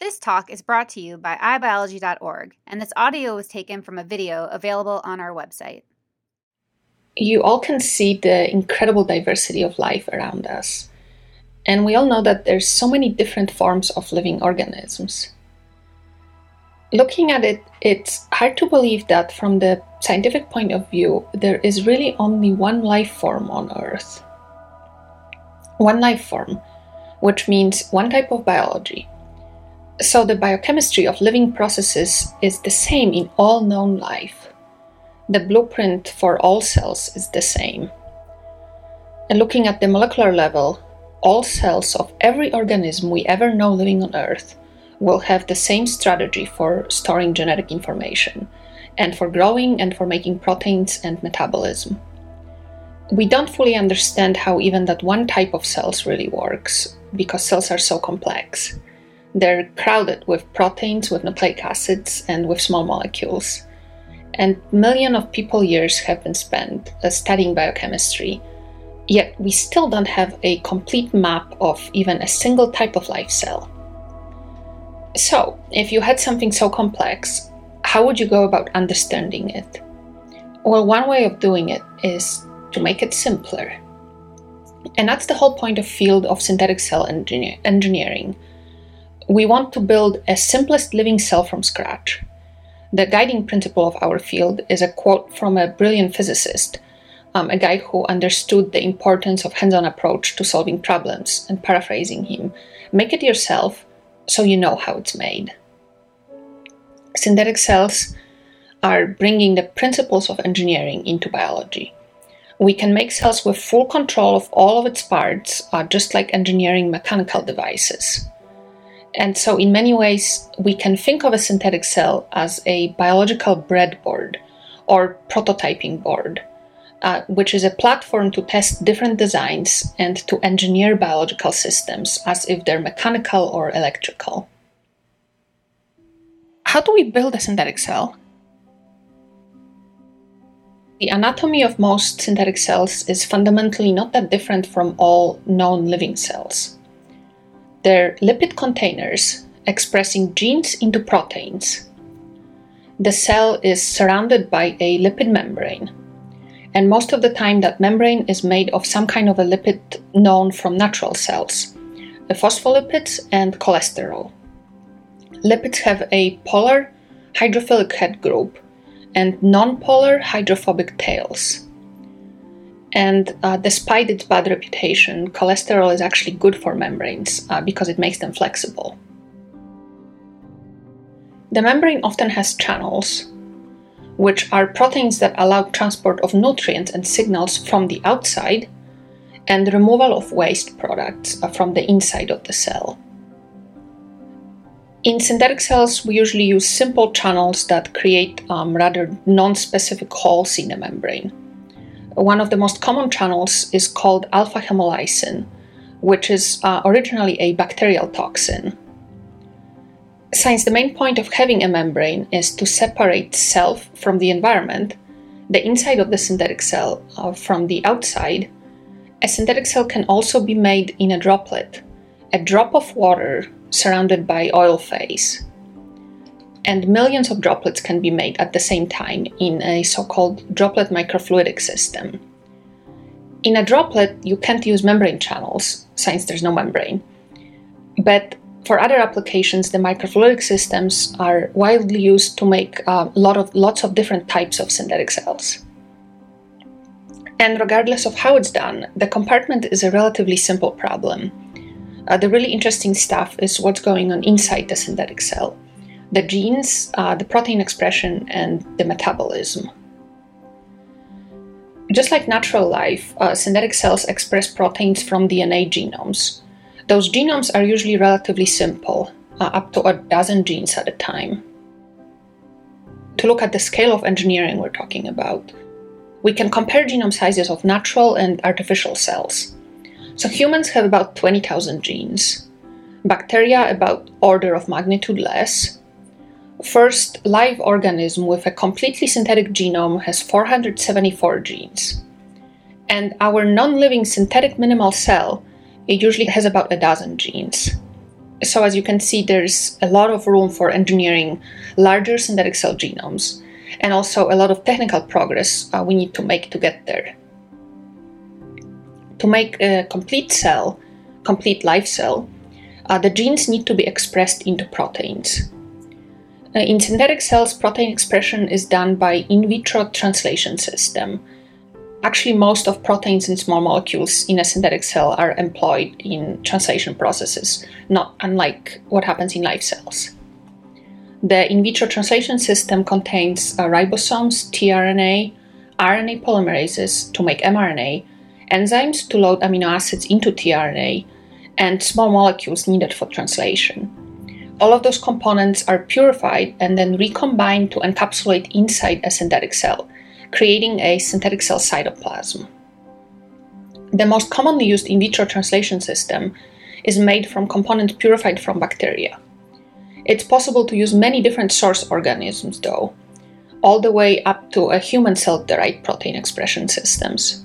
[0.00, 4.04] This talk is brought to you by iBiology.org, and this audio was taken from a
[4.04, 5.82] video available on our website.
[7.16, 10.88] You all can see the incredible diversity of life around us.
[11.64, 15.30] And we all know that there's so many different forms of living organisms.
[16.92, 21.58] Looking at it, it's hard to believe that from the scientific point of view, there
[21.58, 24.22] is really only one life form on Earth.
[25.78, 26.60] One life form,
[27.20, 29.08] which means one type of biology.
[30.00, 34.48] So the biochemistry of living processes is the same in all known life.
[35.28, 37.90] The blueprint for all cells is the same.
[39.30, 40.80] And looking at the molecular level,
[41.22, 44.56] all cells of every organism we ever know living on Earth
[44.98, 48.48] will have the same strategy for storing genetic information,
[48.98, 52.00] and for growing and for making proteins and metabolism.
[53.12, 57.70] We don't fully understand how even that one type of cells really works, because cells
[57.70, 58.78] are so complex.
[59.34, 63.66] They're crowded with proteins, with nucleic acids, and with small molecules.
[64.34, 68.40] And millions of people years have been spent uh, studying biochemistry
[69.06, 73.30] Yet we still don't have a complete map of even a single type of life
[73.30, 73.70] cell.
[75.16, 77.50] So, if you had something so complex,
[77.84, 79.82] how would you go about understanding it?
[80.64, 83.72] Well, one way of doing it is to make it simpler.
[84.96, 88.34] And that's the whole point of field of synthetic cell engineer- engineering.
[89.28, 92.22] We want to build a simplest living cell from scratch.
[92.92, 96.78] The guiding principle of our field is a quote from a brilliant physicist
[97.34, 102.24] um, a guy who understood the importance of hands-on approach to solving problems and paraphrasing
[102.24, 102.52] him
[102.92, 103.84] make it yourself
[104.26, 105.52] so you know how it's made.
[107.16, 108.14] Synthetic cells
[108.82, 111.92] are bringing the principles of engineering into biology.
[112.58, 116.32] We can make cells with full control of all of its parts uh, just like
[116.32, 118.28] engineering mechanical devices
[119.16, 123.56] and so in many ways we can think of a synthetic cell as a biological
[123.56, 124.36] breadboard
[124.86, 126.40] or prototyping board
[127.04, 132.46] uh, which is a platform to test different designs and to engineer biological systems as
[132.46, 134.48] if they're mechanical or electrical.
[136.64, 138.16] How do we build a synthetic cell?
[140.98, 146.16] The anatomy of most synthetic cells is fundamentally not that different from all known living
[146.16, 146.78] cells.
[147.84, 151.90] They're lipid containers expressing genes into proteins.
[152.98, 155.90] The cell is surrounded by a lipid membrane,
[156.74, 160.00] and most of the time that membrane is made of some kind of a lipid
[160.14, 161.74] known from natural cells
[162.26, 164.32] the phospholipids and cholesterol.
[165.44, 166.90] Lipids have a polar
[167.34, 168.58] hydrophilic head group
[169.14, 171.63] and non-polar hydrophobic tails.
[172.94, 177.98] And uh, despite its bad reputation, cholesterol is actually good for membranes uh, because it
[177.98, 178.96] makes them flexible.
[181.50, 183.30] The membrane often has channels,
[184.16, 188.68] which are proteins that allow transport of nutrients and signals from the outside
[189.48, 192.98] and removal of waste products uh, from the inside of the cell.
[195.02, 200.58] In synthetic cells, we usually use simple channels that create um, rather non specific holes
[200.58, 201.43] in the membrane.
[202.14, 205.46] One of the most common channels is called alpha hemolysin,
[206.00, 208.76] which is uh, originally a bacterial toxin
[210.34, 214.96] since the main point of having a membrane is to separate self from the environment,
[215.48, 218.50] the inside of the synthetic cell uh, from the outside,
[219.22, 221.82] a synthetic cell can also be made in a droplet,
[222.32, 225.46] a drop of water surrounded by oil phase.
[226.64, 230.42] And millions of droplets can be made at the same time in a so called
[230.54, 232.18] droplet microfluidic system.
[233.42, 237.02] In a droplet, you can't use membrane channels, since there's no membrane.
[237.98, 243.36] But for other applications, the microfluidic systems are widely used to make a uh, lot
[243.36, 245.62] of lots of different types of synthetic cells.
[247.38, 251.30] And regardless of how it's done, the compartment is a relatively simple problem.
[252.08, 255.58] Uh, the really interesting stuff is what's going on inside the synthetic cell
[256.14, 259.68] the genes, uh, the protein expression, and the metabolism.
[261.92, 266.40] Just like natural life, uh, synthetic cells express proteins from DNA genomes,
[266.86, 271.42] those genomes are usually relatively simple, uh, up to a dozen genes at a time.
[273.18, 275.52] To look at the scale of engineering we're talking about,
[276.22, 279.54] we can compare genome sizes of natural and artificial cells.
[280.16, 282.48] So humans have about 20,000 genes,
[283.04, 285.78] bacteria about order of magnitude less.
[286.62, 292.04] First live organism with a completely synthetic genome has 474 genes.
[292.88, 295.44] And our non living synthetic minimal cell
[295.86, 297.70] it usually has about a dozen genes.
[298.42, 301.42] So, as you can see, there's a lot of room for engineering
[301.76, 303.42] larger synthetic cell genomes
[303.80, 307.16] and also a lot of technical progress uh, we need to make to get there.
[309.18, 310.78] To make a complete cell,
[311.22, 312.28] complete live cell,
[312.86, 315.50] uh, the genes need to be expressed into proteins.
[316.54, 321.20] In synthetic cells, protein expression is done by in vitro translation system.
[322.04, 326.94] Actually, most of proteins and small molecules in a synthetic cell are employed in translation
[326.94, 330.12] processes, not unlike what happens in live cells.
[331.24, 335.34] The in vitro translation system contains uh, ribosomes, tRNA,
[335.80, 338.04] RNA polymerases to make mRNA,
[338.52, 341.04] enzymes to load amino acids into tRNA,
[341.58, 344.03] and small molecules needed for translation.
[344.60, 349.88] All of those components are purified and then recombined to encapsulate inside a synthetic cell,
[350.32, 352.46] creating a synthetic cell cytoplasm.
[353.92, 356.34] The most commonly used in vitro translation system
[356.84, 359.18] is made from components purified from bacteria.
[360.04, 362.94] It's possible to use many different source organisms, though,
[363.62, 367.44] all the way up to a human cell derived protein expression systems.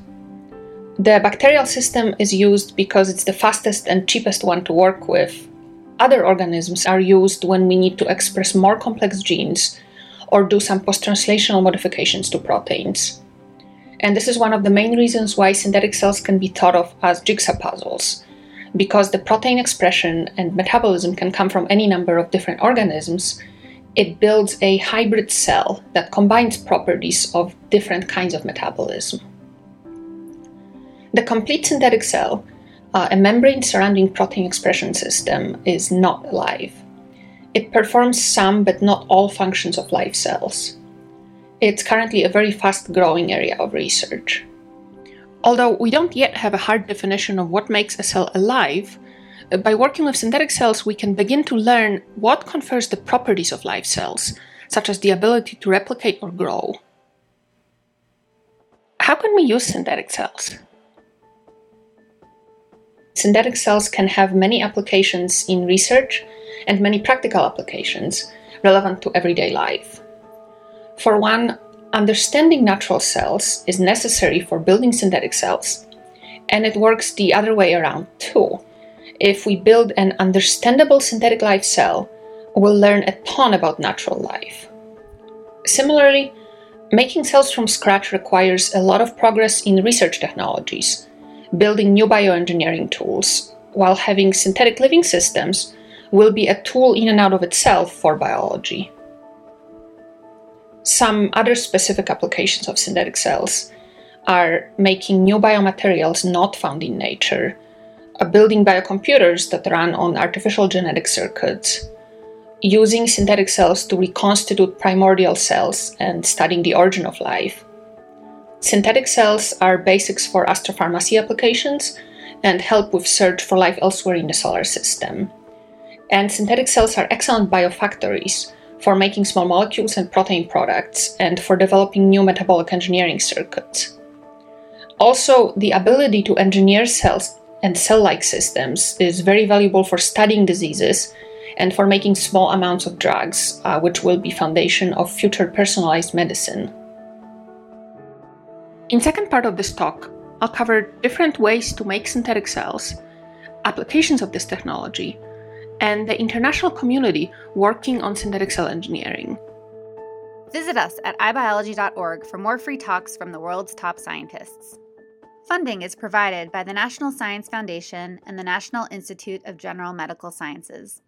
[0.97, 5.47] The bacterial system is used because it's the fastest and cheapest one to work with.
[5.99, 9.79] Other organisms are used when we need to express more complex genes
[10.29, 13.21] or do some post translational modifications to proteins.
[13.99, 16.93] And this is one of the main reasons why synthetic cells can be thought of
[17.01, 18.23] as jigsaw puzzles
[18.75, 23.41] because the protein expression and metabolism can come from any number of different organisms,
[23.95, 29.19] it builds a hybrid cell that combines properties of different kinds of metabolism.
[31.13, 32.45] The complete synthetic cell,
[32.93, 36.73] uh, a membrane surrounding protein expression system, is not alive.
[37.53, 40.77] It performs some but not all functions of live cells.
[41.61, 44.45] It's currently a very fast growing area of research.
[45.43, 48.97] Although we don't yet have a hard definition of what makes a cell alive,
[49.51, 53.51] uh, by working with synthetic cells, we can begin to learn what confers the properties
[53.51, 54.37] of live cells,
[54.67, 56.75] such as the ability to replicate or grow.
[58.99, 60.59] How can we use synthetic cells?
[63.19, 66.25] Synthetic cells can have many applications in research
[66.67, 68.31] and many practical applications
[68.63, 70.01] relevant to everyday life.
[70.97, 71.57] For one,
[71.91, 75.87] Understanding natural cells is necessary for building synthetic cells,
[76.49, 78.59] and it works the other way around too.
[79.19, 82.07] If we build an understandable synthetic life cell,
[82.55, 84.69] we'll learn a ton about natural life.
[85.65, 86.31] Similarly,
[86.91, 91.07] making cells from scratch requires a lot of progress in research technologies,
[91.57, 95.73] building new bioengineering tools, while having synthetic living systems
[96.11, 98.91] will be a tool in and out of itself for biology
[100.89, 103.71] some other specific applications of synthetic cells
[104.27, 107.57] are making new biomaterials not found in nature,
[108.19, 111.85] uh, building biocomputers that run on artificial genetic circuits,
[112.61, 117.63] using synthetic cells to reconstitute primordial cells and studying the origin of life.
[118.61, 121.97] Synthetic cells are basics for astropharmacy applications
[122.43, 125.31] and help with search for life elsewhere in the solar system.
[126.11, 128.51] And synthetic cells are excellent biofactories
[128.81, 133.97] for making small molecules and protein products, and for developing new metabolic engineering circuits.
[134.99, 140.45] Also, the ability to engineer cells and cell like systems is very valuable for studying
[140.45, 141.13] diseases
[141.57, 146.13] and for making small amounts of drugs, uh, which will be foundation of future personalized
[146.13, 146.73] medicine.
[148.89, 150.09] In second part of this talk,
[150.41, 152.95] I'll cover different ways to make synthetic cells,
[153.65, 155.19] applications of this technology,
[155.79, 159.37] and the international community working on synthetic cell engineering.
[160.51, 164.79] Visit us at ibiology.org for more free talks from the world's top scientists.
[165.47, 170.31] Funding is provided by the National Science Foundation and the National Institute of General Medical
[170.31, 171.03] Sciences.